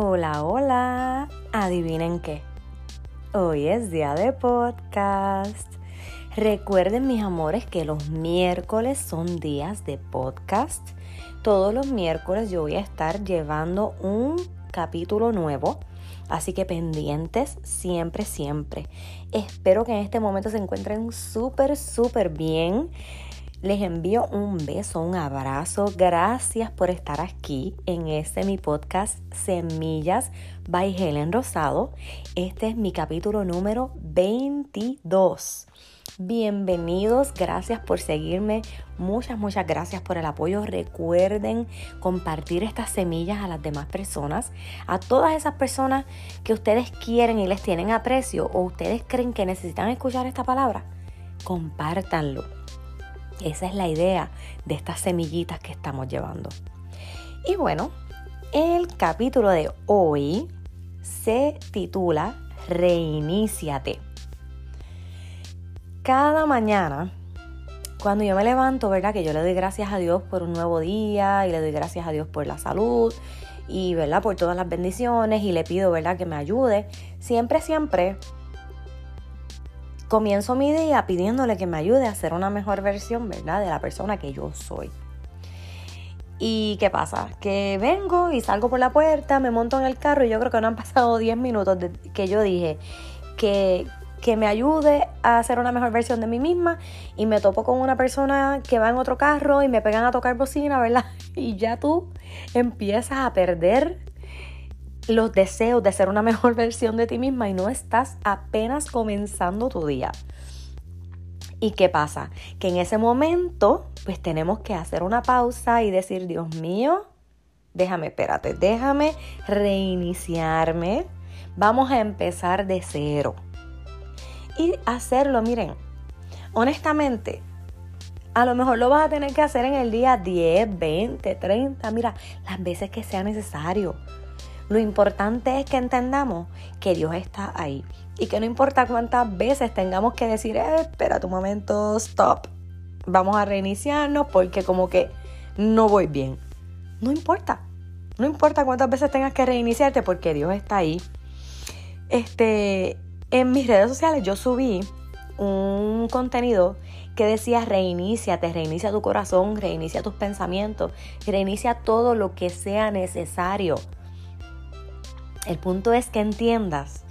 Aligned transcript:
Hola, 0.00 0.44
hola. 0.44 1.28
Adivinen 1.52 2.20
qué. 2.20 2.40
Hoy 3.34 3.66
es 3.66 3.90
día 3.90 4.14
de 4.14 4.32
podcast. 4.32 5.66
Recuerden 6.36 7.08
mis 7.08 7.20
amores 7.20 7.66
que 7.66 7.84
los 7.84 8.08
miércoles 8.08 8.96
son 8.96 9.40
días 9.40 9.84
de 9.86 9.98
podcast. 9.98 10.90
Todos 11.42 11.74
los 11.74 11.88
miércoles 11.88 12.48
yo 12.48 12.62
voy 12.62 12.76
a 12.76 12.80
estar 12.80 13.24
llevando 13.24 13.96
un 14.00 14.36
capítulo 14.70 15.32
nuevo. 15.32 15.80
Así 16.28 16.52
que 16.52 16.64
pendientes 16.64 17.58
siempre, 17.64 18.24
siempre. 18.24 18.86
Espero 19.32 19.84
que 19.84 19.90
en 19.90 20.04
este 20.04 20.20
momento 20.20 20.48
se 20.48 20.58
encuentren 20.58 21.10
súper, 21.10 21.76
súper 21.76 22.28
bien. 22.28 22.88
Les 23.60 23.82
envío 23.82 24.26
un 24.26 24.64
beso, 24.64 25.00
un 25.00 25.16
abrazo. 25.16 25.92
Gracias 25.96 26.70
por 26.70 26.90
estar 26.90 27.20
aquí 27.20 27.74
en 27.86 28.06
este 28.06 28.44
mi 28.44 28.56
podcast 28.56 29.18
Semillas 29.34 30.30
by 30.68 30.94
Helen 30.96 31.32
Rosado. 31.32 31.92
Este 32.36 32.68
es 32.68 32.76
mi 32.76 32.92
capítulo 32.92 33.44
número 33.44 33.90
22. 34.00 35.66
Bienvenidos, 36.18 37.34
gracias 37.34 37.80
por 37.80 37.98
seguirme. 37.98 38.62
Muchas, 38.96 39.36
muchas 39.36 39.66
gracias 39.66 40.02
por 40.02 40.18
el 40.18 40.26
apoyo. 40.26 40.64
Recuerden 40.64 41.66
compartir 41.98 42.62
estas 42.62 42.90
semillas 42.90 43.42
a 43.42 43.48
las 43.48 43.60
demás 43.60 43.86
personas, 43.86 44.52
a 44.86 45.00
todas 45.00 45.34
esas 45.34 45.54
personas 45.54 46.04
que 46.44 46.52
ustedes 46.52 46.92
quieren 46.92 47.40
y 47.40 47.48
les 47.48 47.60
tienen 47.60 47.90
aprecio 47.90 48.50
o 48.52 48.62
ustedes 48.62 49.02
creen 49.04 49.32
que 49.32 49.46
necesitan 49.46 49.88
escuchar 49.88 50.26
esta 50.26 50.44
palabra. 50.44 50.84
Compártanlo 51.42 52.57
esa 53.44 53.66
es 53.66 53.74
la 53.74 53.88
idea 53.88 54.30
de 54.64 54.74
estas 54.74 55.00
semillitas 55.00 55.60
que 55.60 55.72
estamos 55.72 56.08
llevando. 56.08 56.50
Y 57.46 57.56
bueno, 57.56 57.90
el 58.52 58.88
capítulo 58.96 59.50
de 59.50 59.70
hoy 59.86 60.48
se 61.02 61.58
titula 61.72 62.34
Reiníciate. 62.68 64.00
Cada 66.02 66.46
mañana, 66.46 67.12
cuando 68.02 68.24
yo 68.24 68.34
me 68.34 68.44
levanto, 68.44 68.88
¿verdad? 68.88 69.12
Que 69.12 69.24
yo 69.24 69.32
le 69.32 69.40
doy 69.40 69.54
gracias 69.54 69.92
a 69.92 69.98
Dios 69.98 70.22
por 70.22 70.42
un 70.42 70.52
nuevo 70.52 70.80
día 70.80 71.46
y 71.46 71.50
le 71.50 71.60
doy 71.60 71.72
gracias 71.72 72.06
a 72.06 72.12
Dios 72.12 72.26
por 72.26 72.46
la 72.46 72.58
salud 72.58 73.12
y, 73.68 73.94
¿verdad? 73.94 74.22
Por 74.22 74.36
todas 74.36 74.56
las 74.56 74.68
bendiciones 74.68 75.42
y 75.42 75.52
le 75.52 75.64
pido, 75.64 75.90
¿verdad? 75.90 76.16
Que 76.16 76.26
me 76.26 76.36
ayude. 76.36 76.88
Siempre, 77.20 77.60
siempre 77.60 78.16
comienzo 80.08 80.54
mi 80.54 80.72
día 80.72 81.06
pidiéndole 81.06 81.56
que 81.56 81.66
me 81.66 81.76
ayude 81.76 82.06
a 82.06 82.14
ser 82.14 82.32
una 82.32 82.50
mejor 82.50 82.80
versión, 82.82 83.28
¿verdad? 83.28 83.60
De 83.60 83.66
la 83.66 83.80
persona 83.80 84.16
que 84.16 84.32
yo 84.32 84.52
soy. 84.54 84.90
¿Y 86.38 86.76
qué 86.78 86.88
pasa? 86.88 87.28
Que 87.40 87.78
vengo 87.80 88.30
y 88.30 88.40
salgo 88.40 88.68
por 88.70 88.78
la 88.78 88.90
puerta, 88.90 89.40
me 89.40 89.50
monto 89.50 89.78
en 89.78 89.86
el 89.86 89.98
carro 89.98 90.24
y 90.24 90.28
yo 90.28 90.38
creo 90.38 90.50
que 90.50 90.60
no 90.60 90.68
han 90.68 90.76
pasado 90.76 91.18
10 91.18 91.36
minutos 91.36 91.78
de 91.78 91.90
que 91.90 92.28
yo 92.28 92.40
dije 92.42 92.78
que, 93.36 93.86
que 94.22 94.36
me 94.36 94.46
ayude 94.46 95.08
a 95.22 95.42
ser 95.42 95.58
una 95.58 95.72
mejor 95.72 95.90
versión 95.90 96.20
de 96.20 96.28
mí 96.28 96.38
misma 96.38 96.78
y 97.16 97.26
me 97.26 97.40
topo 97.40 97.64
con 97.64 97.80
una 97.80 97.96
persona 97.96 98.60
que 98.66 98.78
va 98.78 98.88
en 98.88 98.98
otro 98.98 99.18
carro 99.18 99.62
y 99.62 99.68
me 99.68 99.82
pegan 99.82 100.04
a 100.04 100.12
tocar 100.12 100.36
bocina, 100.36 100.80
¿verdad? 100.80 101.04
Y 101.34 101.56
ya 101.56 101.76
tú 101.76 102.08
empiezas 102.54 103.18
a 103.18 103.32
perder 103.32 103.98
los 105.08 105.32
deseos 105.32 105.82
de 105.82 105.92
ser 105.92 106.08
una 106.08 106.22
mejor 106.30 106.54
versión 106.54 106.96
de 106.96 107.06
ti 107.06 107.18
misma 107.18 107.48
y 107.48 107.54
no 107.54 107.68
estás 107.68 108.16
apenas 108.24 108.90
comenzando 108.90 109.68
tu 109.68 109.86
día. 109.86 110.12
¿Y 111.60 111.72
qué 111.72 111.88
pasa? 111.88 112.30
Que 112.60 112.68
en 112.68 112.76
ese 112.76 112.98
momento, 112.98 113.86
pues 114.04 114.20
tenemos 114.20 114.60
que 114.60 114.74
hacer 114.74 115.02
una 115.02 115.22
pausa 115.22 115.82
y 115.82 115.90
decir, 115.90 116.28
Dios 116.28 116.54
mío, 116.54 117.06
déjame, 117.74 118.08
espérate, 118.08 118.54
déjame 118.54 119.14
reiniciarme. 119.48 121.06
Vamos 121.56 121.90
a 121.90 121.98
empezar 121.98 122.66
de 122.68 122.80
cero. 122.80 123.34
Y 124.56 124.74
hacerlo, 124.86 125.42
miren, 125.42 125.74
honestamente, 126.52 127.42
a 128.34 128.44
lo 128.44 128.54
mejor 128.54 128.78
lo 128.78 128.88
vas 128.88 129.06
a 129.06 129.08
tener 129.08 129.34
que 129.34 129.42
hacer 129.42 129.64
en 129.64 129.74
el 129.74 129.90
día 129.90 130.16
10, 130.16 130.78
20, 130.78 131.34
30, 131.34 131.90
mira, 131.90 132.14
las 132.44 132.62
veces 132.62 132.88
que 132.88 133.02
sea 133.02 133.24
necesario. 133.24 133.96
Lo 134.68 134.78
importante 134.78 135.60
es 135.60 135.66
que 135.66 135.78
entendamos 135.78 136.46
que 136.78 136.94
Dios 136.94 137.14
está 137.14 137.52
ahí 137.54 137.84
y 138.18 138.26
que 138.26 138.38
no 138.38 138.46
importa 138.46 138.86
cuántas 138.86 139.36
veces 139.36 139.72
tengamos 139.72 140.12
que 140.14 140.26
decir, 140.26 140.56
eh, 140.56 140.80
espera 140.80 141.20
tu 141.20 141.28
momento, 141.28 141.96
stop, 141.96 142.48
vamos 143.06 143.36
a 143.36 143.44
reiniciarnos 143.44 144.26
porque 144.26 144.62
como 144.62 144.88
que 144.88 145.10
no 145.56 145.88
voy 145.88 146.06
bien. 146.06 146.38
No 147.00 147.10
importa, 147.12 147.60
no 148.18 148.26
importa 148.26 148.64
cuántas 148.64 148.90
veces 148.90 149.10
tengas 149.10 149.32
que 149.32 149.46
reiniciarte 149.46 150.02
porque 150.02 150.34
Dios 150.34 150.52
está 150.52 150.78
ahí. 150.78 151.00
Este, 152.10 152.98
en 153.30 153.52
mis 153.52 153.66
redes 153.66 153.88
sociales 153.88 154.22
yo 154.22 154.36
subí 154.36 154.80
un 155.38 156.08
contenido 156.10 156.76
que 157.14 157.24
decía 157.24 157.64
reiníciate, 157.64 158.52
reinicia 158.52 158.90
tu 158.90 159.00
corazón, 159.00 159.56
reinicia 159.56 160.02
tus 160.02 160.14
pensamientos, 160.14 160.92
reinicia 161.26 161.74
todo 161.74 162.14
lo 162.14 162.34
que 162.34 162.50
sea 162.50 162.90
necesario 162.90 163.76
el 165.48 165.58
punto 165.58 165.94
es 165.94 166.10
que 166.10 166.20
entiendas 166.20 167.04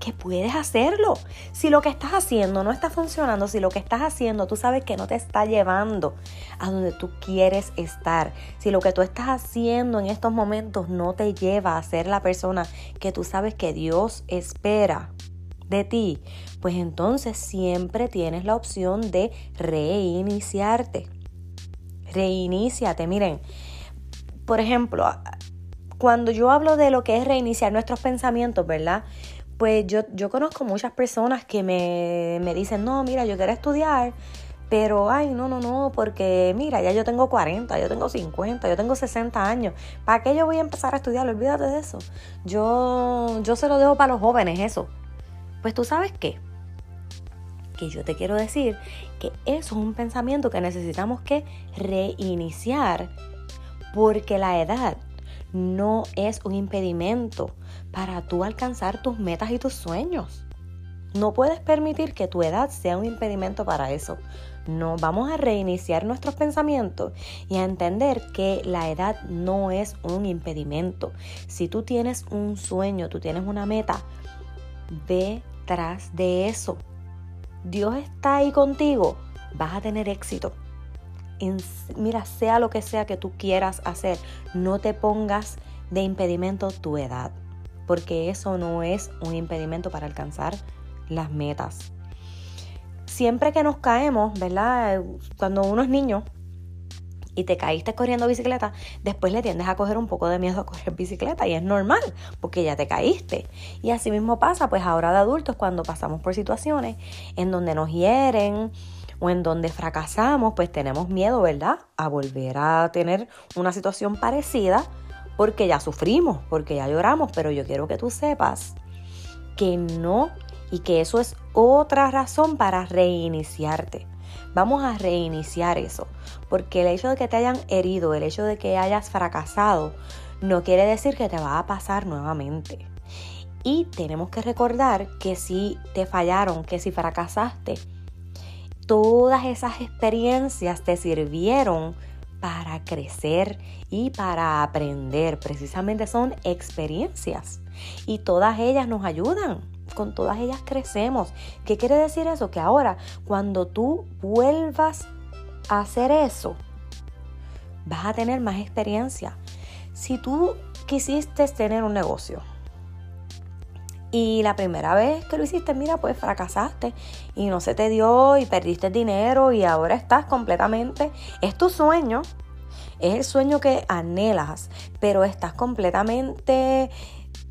que 0.00 0.12
puedes 0.12 0.54
hacerlo. 0.54 1.14
Si 1.52 1.68
lo 1.68 1.82
que 1.82 1.90
estás 1.90 2.12
haciendo 2.12 2.64
no 2.64 2.70
está 2.70 2.90
funcionando, 2.90 3.48
si 3.48 3.60
lo 3.60 3.68
que 3.68 3.78
estás 3.78 4.00
haciendo 4.00 4.46
tú 4.46 4.56
sabes 4.56 4.82
que 4.84 4.96
no 4.96 5.06
te 5.06 5.14
está 5.14 5.44
llevando 5.44 6.14
a 6.58 6.70
donde 6.70 6.92
tú 6.92 7.10
quieres 7.20 7.72
estar, 7.76 8.32
si 8.58 8.70
lo 8.70 8.80
que 8.80 8.92
tú 8.92 9.02
estás 9.02 9.28
haciendo 9.28 10.00
en 10.00 10.06
estos 10.06 10.32
momentos 10.32 10.88
no 10.88 11.12
te 11.12 11.34
lleva 11.34 11.76
a 11.76 11.82
ser 11.82 12.06
la 12.06 12.22
persona 12.22 12.66
que 12.98 13.12
tú 13.12 13.24
sabes 13.24 13.54
que 13.54 13.72
Dios 13.72 14.24
espera 14.26 15.10
de 15.68 15.84
ti, 15.84 16.22
pues 16.60 16.76
entonces 16.76 17.36
siempre 17.36 18.08
tienes 18.08 18.44
la 18.44 18.54
opción 18.54 19.10
de 19.10 19.32
reiniciarte. 19.54 21.08
Reiníciate, 22.12 23.06
miren. 23.06 23.40
Por 24.46 24.60
ejemplo, 24.60 25.04
cuando 25.98 26.30
yo 26.30 26.50
hablo 26.50 26.76
de 26.76 26.90
lo 26.90 27.04
que 27.04 27.16
es 27.16 27.24
reiniciar 27.26 27.72
nuestros 27.72 28.00
pensamientos, 28.00 28.66
¿verdad? 28.66 29.04
Pues 29.56 29.86
yo, 29.86 30.02
yo 30.12 30.28
conozco 30.28 30.64
muchas 30.64 30.92
personas 30.92 31.44
que 31.44 31.62
me, 31.62 32.40
me 32.42 32.54
dicen, 32.54 32.84
no, 32.84 33.02
mira, 33.04 33.24
yo 33.24 33.36
quiero 33.36 33.52
estudiar, 33.52 34.12
pero, 34.68 35.10
ay, 35.10 35.30
no, 35.30 35.48
no, 35.48 35.60
no, 35.60 35.92
porque 35.94 36.52
mira, 36.56 36.82
ya 36.82 36.90
yo 36.90 37.04
tengo 37.04 37.28
40, 37.28 37.78
yo 37.78 37.88
tengo 37.88 38.08
50, 38.08 38.68
yo 38.68 38.76
tengo 38.76 38.96
60 38.96 39.48
años. 39.48 39.74
¿Para 40.04 40.22
qué 40.22 40.34
yo 40.34 40.44
voy 40.44 40.56
a 40.56 40.60
empezar 40.60 40.92
a 40.94 40.96
estudiar? 40.96 41.28
Olvídate 41.28 41.64
de 41.64 41.78
eso. 41.78 41.98
Yo, 42.44 43.40
yo 43.42 43.54
se 43.54 43.68
lo 43.68 43.78
dejo 43.78 43.94
para 43.94 44.12
los 44.12 44.20
jóvenes, 44.20 44.58
eso. 44.58 44.88
Pues 45.62 45.72
tú 45.72 45.84
sabes 45.84 46.12
qué? 46.18 46.40
Que 47.78 47.88
yo 47.90 48.04
te 48.04 48.16
quiero 48.16 48.34
decir 48.34 48.76
que 49.20 49.28
eso 49.44 49.76
es 49.76 49.80
un 49.80 49.94
pensamiento 49.94 50.50
que 50.50 50.60
necesitamos 50.60 51.20
que 51.20 51.44
reiniciar 51.76 53.08
porque 53.94 54.36
la 54.36 54.60
edad 54.60 54.96
no 55.56 56.04
es 56.16 56.40
un 56.44 56.54
impedimento 56.54 57.50
para 57.90 58.22
tú 58.28 58.44
alcanzar 58.44 59.02
tus 59.02 59.18
metas 59.18 59.50
y 59.50 59.58
tus 59.58 59.72
sueños. 59.72 60.44
No 61.14 61.32
puedes 61.32 61.60
permitir 61.60 62.12
que 62.12 62.28
tu 62.28 62.42
edad 62.42 62.68
sea 62.68 62.98
un 62.98 63.06
impedimento 63.06 63.64
para 63.64 63.90
eso. 63.90 64.18
No, 64.66 64.96
vamos 64.96 65.30
a 65.30 65.38
reiniciar 65.38 66.04
nuestros 66.04 66.34
pensamientos 66.34 67.12
y 67.48 67.56
a 67.56 67.64
entender 67.64 68.20
que 68.34 68.60
la 68.64 68.90
edad 68.90 69.22
no 69.22 69.70
es 69.70 69.96
un 70.02 70.26
impedimento. 70.26 71.12
Si 71.46 71.68
tú 71.68 71.82
tienes 71.82 72.26
un 72.30 72.56
sueño, 72.56 73.08
tú 73.08 73.18
tienes 73.18 73.46
una 73.46 73.64
meta, 73.64 74.00
ve 75.08 75.42
tras 75.64 76.14
de 76.14 76.48
eso. 76.48 76.76
Dios 77.64 77.96
está 77.96 78.36
ahí 78.36 78.52
contigo, 78.52 79.16
vas 79.54 79.74
a 79.74 79.80
tener 79.80 80.08
éxito 80.08 80.52
mira, 81.96 82.24
sea 82.24 82.58
lo 82.58 82.70
que 82.70 82.82
sea 82.82 83.06
que 83.06 83.16
tú 83.16 83.32
quieras 83.36 83.82
hacer, 83.84 84.18
no 84.54 84.78
te 84.78 84.94
pongas 84.94 85.56
de 85.90 86.02
impedimento 86.02 86.70
tu 86.70 86.96
edad, 86.98 87.30
porque 87.86 88.30
eso 88.30 88.58
no 88.58 88.82
es 88.82 89.10
un 89.20 89.34
impedimento 89.34 89.90
para 89.90 90.06
alcanzar 90.06 90.54
las 91.08 91.30
metas. 91.30 91.92
Siempre 93.06 93.52
que 93.52 93.62
nos 93.62 93.78
caemos, 93.78 94.38
¿verdad? 94.38 95.02
Cuando 95.38 95.62
uno 95.62 95.82
es 95.82 95.88
niño 95.88 96.24
y 97.34 97.44
te 97.44 97.56
caíste 97.56 97.94
corriendo 97.94 98.26
bicicleta, 98.26 98.72
después 99.04 99.32
le 99.32 99.42
tiendes 99.42 99.68
a 99.68 99.76
coger 99.76 99.98
un 99.98 100.06
poco 100.06 100.28
de 100.28 100.38
miedo 100.38 100.60
a 100.60 100.66
correr 100.66 100.92
bicicleta 100.92 101.46
y 101.46 101.54
es 101.54 101.62
normal, 101.62 102.00
porque 102.40 102.64
ya 102.64 102.76
te 102.76 102.88
caíste. 102.88 103.46
Y 103.82 103.90
así 103.90 104.10
mismo 104.10 104.38
pasa, 104.38 104.68
pues 104.68 104.82
ahora 104.82 105.12
de 105.12 105.18
adultos, 105.18 105.54
cuando 105.54 105.82
pasamos 105.82 106.20
por 106.20 106.34
situaciones 106.34 106.96
en 107.36 107.50
donde 107.50 107.74
nos 107.74 107.90
hieren, 107.90 108.72
o 109.18 109.30
en 109.30 109.42
donde 109.42 109.68
fracasamos, 109.68 110.54
pues 110.54 110.70
tenemos 110.70 111.08
miedo, 111.08 111.40
¿verdad? 111.42 111.80
A 111.96 112.08
volver 112.08 112.58
a 112.58 112.90
tener 112.92 113.28
una 113.54 113.72
situación 113.72 114.16
parecida 114.16 114.84
porque 115.36 115.66
ya 115.66 115.80
sufrimos, 115.80 116.38
porque 116.48 116.76
ya 116.76 116.88
lloramos, 116.88 117.30
pero 117.34 117.50
yo 117.50 117.64
quiero 117.64 117.88
que 117.88 117.98
tú 117.98 118.10
sepas 118.10 118.74
que 119.56 119.76
no 119.76 120.30
y 120.70 120.80
que 120.80 121.00
eso 121.00 121.20
es 121.20 121.36
otra 121.52 122.10
razón 122.10 122.56
para 122.56 122.84
reiniciarte. 122.86 124.06
Vamos 124.54 124.82
a 124.82 124.96
reiniciar 124.98 125.78
eso, 125.78 126.06
porque 126.48 126.82
el 126.82 126.88
hecho 126.88 127.08
de 127.08 127.16
que 127.16 127.28
te 127.28 127.36
hayan 127.36 127.58
herido, 127.68 128.14
el 128.14 128.22
hecho 128.22 128.44
de 128.44 128.58
que 128.58 128.78
hayas 128.78 129.10
fracasado, 129.10 129.94
no 130.40 130.62
quiere 130.62 130.84
decir 130.84 131.16
que 131.16 131.28
te 131.28 131.38
va 131.38 131.58
a 131.58 131.66
pasar 131.66 132.06
nuevamente. 132.06 132.86
Y 133.62 133.86
tenemos 133.86 134.30
que 134.30 134.42
recordar 134.42 135.08
que 135.18 135.36
si 135.36 135.78
te 135.94 136.06
fallaron, 136.06 136.64
que 136.64 136.78
si 136.78 136.90
fracasaste, 136.90 137.74
todas 138.86 139.44
esas 139.44 139.80
experiencias 139.80 140.82
te 140.82 140.96
sirvieron 140.96 141.94
para 142.40 142.84
crecer 142.84 143.58
y 143.90 144.10
para 144.10 144.62
aprender. 144.62 145.38
Precisamente 145.38 146.06
son 146.06 146.34
experiencias 146.44 147.60
y 148.06 148.18
todas 148.18 148.58
ellas 148.58 148.88
nos 148.88 149.04
ayudan. 149.04 149.60
Con 149.94 150.14
todas 150.14 150.38
ellas 150.38 150.60
crecemos. 150.64 151.32
¿Qué 151.64 151.76
quiere 151.76 151.96
decir 151.96 152.26
eso? 152.26 152.50
Que 152.50 152.60
ahora 152.60 152.96
cuando 153.24 153.66
tú 153.66 154.04
vuelvas 154.20 155.06
a 155.68 155.80
hacer 155.80 156.10
eso, 156.10 156.56
vas 157.86 158.06
a 158.06 158.12
tener 158.12 158.40
más 158.40 158.60
experiencia. 158.60 159.36
Si 159.94 160.18
tú 160.18 160.54
quisiste 160.86 161.46
tener 161.48 161.82
un 161.82 161.94
negocio, 161.94 162.42
y 164.10 164.42
la 164.42 164.56
primera 164.56 164.94
vez 164.94 165.24
que 165.26 165.36
lo 165.36 165.44
hiciste, 165.44 165.74
mira, 165.74 165.98
pues 165.98 166.16
fracasaste 166.16 166.94
y 167.34 167.46
no 167.46 167.60
se 167.60 167.74
te 167.74 167.88
dio 167.88 168.36
y 168.38 168.46
perdiste 168.46 168.90
dinero 168.90 169.52
y 169.52 169.64
ahora 169.64 169.94
estás 169.94 170.26
completamente, 170.26 171.10
es 171.42 171.56
tu 171.56 171.70
sueño, 171.70 172.22
es 173.00 173.14
el 173.14 173.24
sueño 173.24 173.60
que 173.60 173.84
anhelas, 173.88 174.70
pero 175.00 175.24
estás 175.24 175.52
completamente 175.52 176.90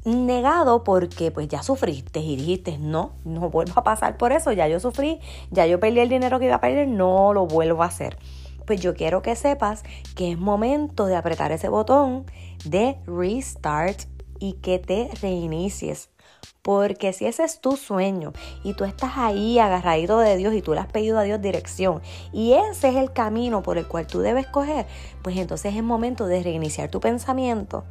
negado 0.06 0.84
porque 0.84 1.32
pues 1.32 1.48
ya 1.48 1.64
sufriste 1.64 2.20
y 2.20 2.36
dijiste, 2.36 2.78
no, 2.78 3.14
no 3.26 3.50
vuelvo 3.50 3.74
a 3.78 3.84
pasar 3.84 4.18
por 4.18 4.32
eso, 4.32 4.52
ya 4.52 4.68
yo 4.68 4.80
sufrí, 4.80 5.20
ya 5.52 5.66
yo 5.66 5.80
perdí 5.80 6.00
el 6.00 6.10
dinero 6.10 6.40
que 6.40 6.46
iba 6.46 6.56
a 6.56 6.62
perder, 6.62 6.88
no 6.88 7.34
lo 7.34 7.48
vuelvo 7.48 7.84
a 7.84 7.88
hacer. 7.88 8.18
Pues 8.66 8.82
yo 8.82 8.96
quiero 8.96 9.22
que 9.22 9.36
sepas 9.36 9.84
que 10.16 10.32
es 10.32 10.40
momento 10.40 11.06
de 11.06 11.16
apretar 11.16 11.52
ese 11.52 11.70
botón 11.70 12.26
de 12.64 12.98
restart 13.06 14.04
y 14.40 14.54
que 14.54 14.80
te 14.80 15.10
reinicies. 15.22 16.10
Porque 16.66 17.14
si 17.14 17.28
ese 17.28 17.44
es 17.44 17.62
tu 17.62 17.78
sueño 17.78 18.34
y 18.64 18.74
tú 18.74 18.86
estás 18.86 19.12
ahí 19.18 19.60
agarradito 19.60 20.18
de 20.18 20.36
Dios 20.36 20.56
y 20.56 20.64
tú 20.64 20.74
le 20.74 20.80
has 20.80 20.88
pedido 20.88 21.20
a 21.20 21.22
Dios 21.22 21.40
dirección 21.40 22.02
y 22.34 22.54
ese 22.54 22.90
es 22.90 22.96
el 22.96 23.14
camino 23.14 23.62
por 23.62 23.78
el 23.78 23.88
cual 23.88 24.08
tú 24.08 24.22
debes 24.22 24.48
coger, 24.48 24.88
pues 25.22 25.38
entonces 25.38 25.76
es 25.76 25.84
momento 25.84 26.26
de 26.26 26.42
reiniciar 26.42 26.90
tu 26.90 27.00
pensamiento 27.00 27.84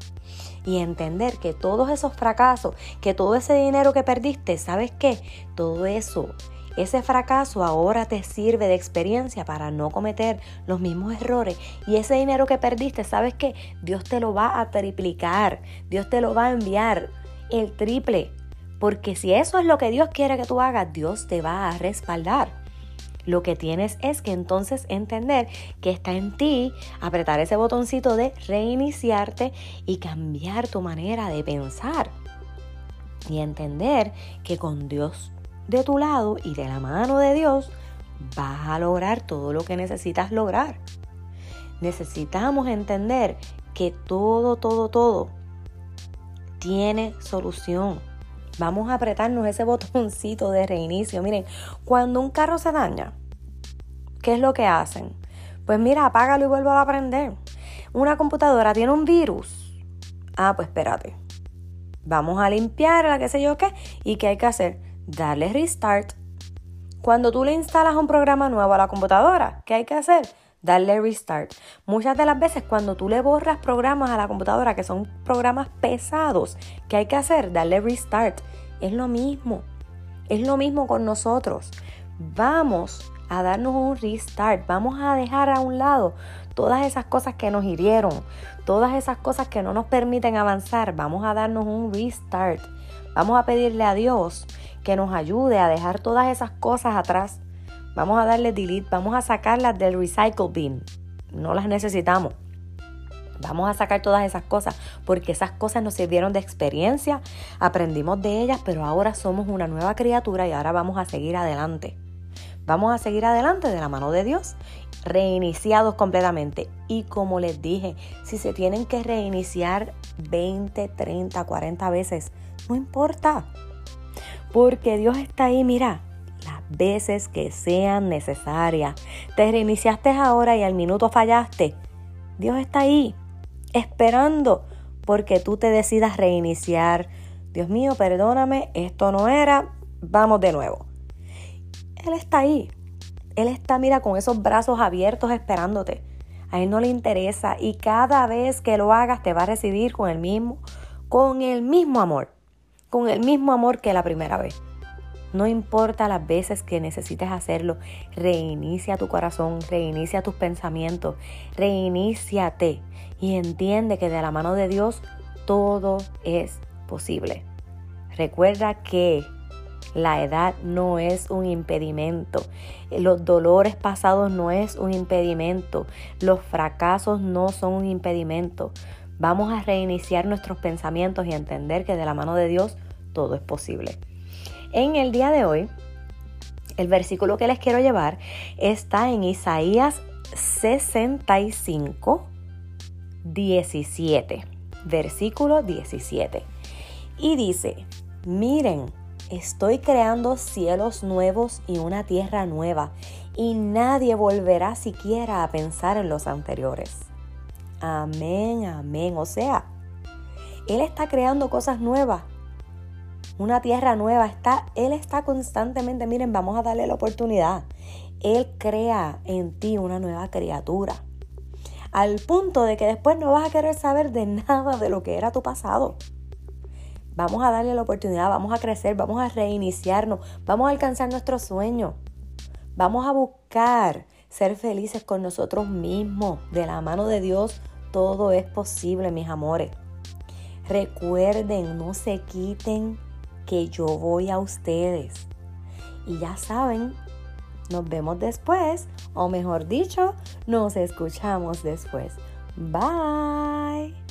y 0.64 0.78
entender 0.78 1.38
que 1.38 1.52
todos 1.52 1.88
esos 1.88 2.14
fracasos, 2.14 2.74
que 3.00 3.14
todo 3.14 3.36
ese 3.36 3.54
dinero 3.54 3.92
que 3.92 4.02
perdiste, 4.02 4.58
¿sabes 4.58 4.90
qué? 4.90 5.20
Todo 5.54 5.86
eso 5.86 6.34
ese 6.76 7.00
fracaso 7.02 7.62
ahora 7.62 8.06
te 8.06 8.24
sirve 8.24 8.66
de 8.66 8.74
experiencia 8.74 9.44
para 9.44 9.70
no 9.70 9.90
cometer 9.90 10.40
los 10.66 10.80
mismos 10.80 11.14
errores. 11.14 11.56
Y 11.86 11.94
ese 11.94 12.14
dinero 12.14 12.46
que 12.46 12.58
perdiste, 12.58 13.04
¿sabes 13.04 13.34
qué? 13.34 13.54
Dios 13.82 14.02
te 14.02 14.18
lo 14.18 14.34
va 14.34 14.60
a 14.60 14.72
triplicar. 14.72 15.62
Dios 15.88 16.10
te 16.10 16.20
lo 16.20 16.34
va 16.34 16.46
a 16.46 16.50
enviar 16.50 17.10
el 17.50 17.76
triple. 17.76 18.32
Porque 18.84 19.16
si 19.16 19.32
eso 19.32 19.58
es 19.58 19.64
lo 19.64 19.78
que 19.78 19.90
Dios 19.90 20.10
quiere 20.12 20.36
que 20.36 20.44
tú 20.44 20.60
hagas, 20.60 20.92
Dios 20.92 21.26
te 21.26 21.40
va 21.40 21.70
a 21.70 21.78
respaldar. 21.78 22.50
Lo 23.24 23.42
que 23.42 23.56
tienes 23.56 23.96
es 24.02 24.20
que 24.20 24.30
entonces 24.30 24.84
entender 24.90 25.48
que 25.80 25.88
está 25.88 26.12
en 26.12 26.36
ti 26.36 26.70
apretar 27.00 27.40
ese 27.40 27.56
botoncito 27.56 28.14
de 28.14 28.34
reiniciarte 28.46 29.54
y 29.86 29.96
cambiar 29.96 30.68
tu 30.68 30.82
manera 30.82 31.30
de 31.30 31.42
pensar. 31.42 32.10
Y 33.26 33.38
entender 33.38 34.12
que 34.42 34.58
con 34.58 34.86
Dios 34.86 35.32
de 35.66 35.82
tu 35.82 35.96
lado 35.96 36.36
y 36.44 36.52
de 36.52 36.66
la 36.66 36.78
mano 36.78 37.16
de 37.16 37.32
Dios 37.32 37.70
vas 38.36 38.68
a 38.68 38.78
lograr 38.78 39.22
todo 39.22 39.54
lo 39.54 39.64
que 39.64 39.78
necesitas 39.78 40.30
lograr. 40.30 40.76
Necesitamos 41.80 42.68
entender 42.68 43.38
que 43.72 43.92
todo, 43.92 44.56
todo, 44.56 44.90
todo 44.90 45.30
tiene 46.58 47.14
solución. 47.20 48.12
Vamos 48.58 48.88
a 48.88 48.94
apretarnos 48.94 49.46
ese 49.46 49.64
botoncito 49.64 50.50
de 50.50 50.66
reinicio. 50.66 51.22
Miren, 51.22 51.44
cuando 51.84 52.20
un 52.20 52.30
carro 52.30 52.58
se 52.58 52.72
daña, 52.72 53.12
¿qué 54.22 54.34
es 54.34 54.40
lo 54.40 54.54
que 54.54 54.66
hacen? 54.66 55.14
Pues 55.66 55.78
mira, 55.78 56.06
apágalo 56.06 56.44
y 56.44 56.48
vuelvo 56.48 56.70
a 56.70 56.82
aprender. 56.82 57.32
Una 57.92 58.16
computadora 58.16 58.72
tiene 58.72 58.92
un 58.92 59.04
virus. 59.04 59.82
Ah, 60.36 60.54
pues 60.56 60.68
espérate. 60.68 61.16
Vamos 62.04 62.38
a 62.40 62.50
limpiarla, 62.50 63.18
qué 63.18 63.28
sé 63.28 63.40
yo 63.40 63.56
qué. 63.56 63.72
¿Y 64.02 64.16
qué 64.16 64.28
hay 64.28 64.36
que 64.36 64.46
hacer? 64.46 64.80
Darle 65.06 65.52
restart. 65.52 66.12
Cuando 67.00 67.30
tú 67.30 67.44
le 67.44 67.52
instalas 67.52 67.96
un 67.96 68.06
programa 68.06 68.48
nuevo 68.48 68.72
a 68.72 68.78
la 68.78 68.88
computadora, 68.88 69.62
¿qué 69.64 69.74
hay 69.74 69.84
que 69.84 69.94
hacer? 69.94 70.26
Darle 70.64 71.00
restart. 71.00 71.52
Muchas 71.86 72.16
de 72.16 72.26
las 72.26 72.40
veces 72.40 72.62
cuando 72.62 72.96
tú 72.96 73.08
le 73.08 73.20
borras 73.20 73.58
programas 73.58 74.10
a 74.10 74.16
la 74.16 74.26
computadora 74.26 74.74
que 74.74 74.82
son 74.82 75.06
programas 75.24 75.68
pesados, 75.80 76.56
¿qué 76.88 76.96
hay 76.96 77.06
que 77.06 77.16
hacer? 77.16 77.52
Darle 77.52 77.80
restart. 77.80 78.40
Es 78.80 78.92
lo 78.92 79.06
mismo. 79.06 79.62
Es 80.28 80.40
lo 80.40 80.56
mismo 80.56 80.86
con 80.86 81.04
nosotros. 81.04 81.70
Vamos 82.18 83.12
a 83.28 83.42
darnos 83.42 83.74
un 83.74 83.96
restart. 83.96 84.66
Vamos 84.66 84.98
a 85.00 85.14
dejar 85.14 85.50
a 85.50 85.60
un 85.60 85.78
lado 85.78 86.14
todas 86.54 86.86
esas 86.86 87.04
cosas 87.04 87.34
que 87.34 87.50
nos 87.50 87.64
hirieron, 87.64 88.24
todas 88.64 88.94
esas 88.94 89.18
cosas 89.18 89.48
que 89.48 89.62
no 89.62 89.74
nos 89.74 89.86
permiten 89.86 90.36
avanzar. 90.36 90.96
Vamos 90.96 91.24
a 91.24 91.34
darnos 91.34 91.66
un 91.66 91.92
restart. 91.92 92.62
Vamos 93.14 93.38
a 93.38 93.44
pedirle 93.44 93.84
a 93.84 93.94
Dios 93.94 94.46
que 94.82 94.96
nos 94.96 95.12
ayude 95.12 95.58
a 95.58 95.68
dejar 95.68 96.00
todas 96.00 96.28
esas 96.28 96.50
cosas 96.50 96.96
atrás 96.96 97.40
Vamos 97.94 98.18
a 98.18 98.26
darle 98.26 98.52
delete, 98.52 98.88
vamos 98.90 99.14
a 99.14 99.22
sacarlas 99.22 99.78
del 99.78 99.98
recycle 99.98 100.48
bin. 100.52 100.82
No 101.32 101.54
las 101.54 101.66
necesitamos. 101.66 102.34
Vamos 103.40 103.68
a 103.68 103.74
sacar 103.74 104.00
todas 104.00 104.24
esas 104.24 104.42
cosas 104.42 104.76
porque 105.04 105.32
esas 105.32 105.50
cosas 105.52 105.82
nos 105.82 105.94
sirvieron 105.94 106.32
de 106.32 106.38
experiencia, 106.38 107.20
aprendimos 107.60 108.20
de 108.22 108.40
ellas, 108.40 108.60
pero 108.64 108.84
ahora 108.84 109.14
somos 109.14 109.48
una 109.48 109.66
nueva 109.66 109.94
criatura 109.94 110.48
y 110.48 110.52
ahora 110.52 110.72
vamos 110.72 110.98
a 110.98 111.04
seguir 111.04 111.36
adelante. 111.36 111.96
Vamos 112.66 112.94
a 112.94 112.98
seguir 112.98 113.26
adelante 113.26 113.68
de 113.68 113.78
la 113.78 113.90
mano 113.90 114.10
de 114.10 114.24
Dios, 114.24 114.56
reiniciados 115.04 115.96
completamente. 115.96 116.68
Y 116.88 117.02
como 117.02 117.38
les 117.38 117.60
dije, 117.60 117.94
si 118.24 118.38
se 118.38 118.54
tienen 118.54 118.86
que 118.86 119.02
reiniciar 119.02 119.92
20, 120.30 120.88
30, 120.88 121.44
40 121.44 121.90
veces, 121.90 122.32
no 122.68 122.74
importa. 122.74 123.44
Porque 124.52 124.96
Dios 124.96 125.18
está 125.18 125.46
ahí, 125.46 125.62
mira, 125.64 126.00
veces 126.68 127.28
que 127.28 127.50
sean 127.50 128.08
necesarias. 128.08 128.94
Te 129.36 129.50
reiniciaste 129.50 130.10
ahora 130.10 130.56
y 130.56 130.62
al 130.62 130.74
minuto 130.74 131.08
fallaste. 131.08 131.74
Dios 132.38 132.58
está 132.58 132.80
ahí, 132.80 133.14
esperando 133.72 134.64
porque 135.04 135.40
tú 135.40 135.56
te 135.56 135.70
decidas 135.70 136.16
reiniciar. 136.16 137.08
Dios 137.52 137.68
mío, 137.68 137.94
perdóname, 137.96 138.70
esto 138.74 139.12
no 139.12 139.28
era, 139.28 139.74
vamos 140.00 140.40
de 140.40 140.52
nuevo. 140.52 140.86
Él 142.04 142.12
está 142.14 142.38
ahí. 142.38 142.70
Él 143.36 143.48
está, 143.48 143.78
mira, 143.78 144.00
con 144.00 144.16
esos 144.16 144.42
brazos 144.42 144.80
abiertos 144.80 145.30
esperándote. 145.30 146.02
A 146.50 146.60
él 146.60 146.70
no 146.70 146.80
le 146.80 146.88
interesa 146.88 147.56
y 147.58 147.74
cada 147.74 148.26
vez 148.26 148.60
que 148.60 148.78
lo 148.78 148.92
hagas 148.92 149.22
te 149.22 149.32
va 149.32 149.42
a 149.42 149.46
recibir 149.46 149.92
con 149.92 150.08
el 150.08 150.18
mismo, 150.18 150.58
con 151.08 151.42
el 151.42 151.62
mismo 151.62 152.00
amor, 152.00 152.28
con 152.90 153.08
el 153.08 153.20
mismo 153.20 153.52
amor 153.52 153.80
que 153.80 153.92
la 153.92 154.04
primera 154.04 154.36
vez. 154.36 154.62
No 155.34 155.48
importa 155.48 156.06
las 156.06 156.24
veces 156.24 156.62
que 156.62 156.80
necesites 156.80 157.30
hacerlo, 157.30 157.76
reinicia 158.14 158.96
tu 158.96 159.08
corazón, 159.08 159.58
reinicia 159.68 160.22
tus 160.22 160.34
pensamientos, 160.34 161.16
reiníciate 161.56 162.80
y 163.20 163.34
entiende 163.34 163.98
que 163.98 164.08
de 164.08 164.22
la 164.22 164.30
mano 164.30 164.54
de 164.54 164.68
Dios 164.68 165.02
todo 165.44 165.98
es 166.22 166.60
posible. 166.86 167.42
Recuerda 168.16 168.82
que 168.84 169.24
la 169.92 170.22
edad 170.22 170.54
no 170.62 171.00
es 171.00 171.28
un 171.30 171.46
impedimento. 171.46 172.44
Los 172.96 173.24
dolores 173.24 173.74
pasados 173.74 174.30
no 174.30 174.52
es 174.52 174.76
un 174.76 174.94
impedimento. 174.94 175.88
Los 176.20 176.42
fracasos 176.42 177.20
no 177.20 177.48
son 177.48 177.72
un 177.72 177.86
impedimento. 177.86 178.70
Vamos 179.18 179.52
a 179.52 179.62
reiniciar 179.62 180.26
nuestros 180.26 180.58
pensamientos 180.58 181.26
y 181.26 181.32
entender 181.32 181.84
que 181.84 181.96
de 181.96 182.04
la 182.04 182.14
mano 182.14 182.36
de 182.36 182.46
Dios 182.46 182.76
todo 183.12 183.34
es 183.34 183.40
posible. 183.40 183.98
En 184.74 184.96
el 184.96 185.12
día 185.12 185.30
de 185.30 185.44
hoy, 185.44 185.68
el 186.76 186.88
versículo 186.88 187.36
que 187.36 187.46
les 187.46 187.60
quiero 187.60 187.78
llevar 187.78 188.18
está 188.58 189.08
en 189.08 189.22
Isaías 189.22 190.02
65, 190.34 192.26
17. 193.22 194.44
Versículo 194.84 195.62
17. 195.62 196.42
Y 197.18 197.36
dice, 197.36 197.86
miren, 198.26 198.92
estoy 199.30 199.78
creando 199.78 200.36
cielos 200.36 201.04
nuevos 201.04 201.62
y 201.68 201.78
una 201.78 202.02
tierra 202.02 202.44
nueva, 202.44 202.90
y 203.36 203.54
nadie 203.54 204.16
volverá 204.16 204.74
siquiera 204.74 205.44
a 205.44 205.52
pensar 205.52 205.98
en 205.98 206.08
los 206.08 206.26
anteriores. 206.26 206.96
Amén, 207.80 208.64
amén. 208.64 209.16
O 209.18 209.24
sea, 209.24 209.66
Él 210.66 210.80
está 210.80 211.06
creando 211.06 211.48
cosas 211.48 211.78
nuevas 211.78 212.22
una 213.38 213.60
tierra 213.60 213.96
nueva. 213.96 214.26
Está, 214.26 214.66
él 214.74 214.92
está 214.92 215.24
constantemente, 215.24 216.06
miren, 216.06 216.32
vamos 216.32 216.58
a 216.58 216.62
darle 216.62 216.86
la 216.86 216.94
oportunidad. 216.94 217.64
Él 218.20 218.54
crea 218.58 219.20
en 219.24 219.58
ti 219.58 219.78
una 219.78 219.98
nueva 219.98 220.30
criatura. 220.30 220.94
al 221.92 222.16
punto 222.16 222.64
de 222.64 222.76
que 222.76 222.86
después 222.86 223.16
no 223.18 223.30
vas 223.30 223.48
a 223.48 223.52
querer 223.52 223.76
saber 223.76 224.10
de 224.10 224.26
nada 224.26 224.76
de 224.78 224.88
lo 224.88 225.04
que 225.04 225.16
era 225.16 225.30
tu 225.30 225.42
pasado. 225.42 225.96
Vamos 227.14 227.44
a 227.44 227.52
darle 227.52 227.74
la 227.74 227.82
oportunidad, 227.82 228.28
vamos 228.28 228.52
a 228.52 228.58
crecer, 228.58 228.96
vamos 228.96 229.20
a 229.22 229.28
reiniciarnos, 229.28 230.18
vamos 230.44 230.66
a 230.66 230.70
alcanzar 230.70 231.08
nuestros 231.10 231.42
sueños. 231.42 231.94
Vamos 232.74 233.06
a 233.06 233.12
buscar 233.12 234.06
ser 234.28 234.56
felices 234.56 235.04
con 235.04 235.22
nosotros 235.22 235.68
mismos. 235.68 236.40
De 236.50 236.66
la 236.66 236.80
mano 236.80 237.06
de 237.06 237.20
Dios 237.20 237.60
todo 237.92 238.32
es 238.32 238.44
posible, 238.44 239.12
mis 239.12 239.28
amores. 239.28 239.70
Recuerden, 240.68 241.78
no 241.78 241.94
se 241.94 242.20
quiten 242.22 242.98
que 243.46 243.68
yo 243.68 243.86
voy 243.86 244.30
a 244.30 244.38
ustedes. 244.38 245.26
Y 246.06 246.18
ya 246.18 246.36
saben, 246.36 246.94
nos 247.70 247.88
vemos 247.88 248.18
después, 248.18 248.88
o 249.14 249.28
mejor 249.28 249.66
dicho, 249.66 250.14
nos 250.46 250.76
escuchamos 250.76 251.62
después. 251.62 252.12
Bye. 252.56 254.03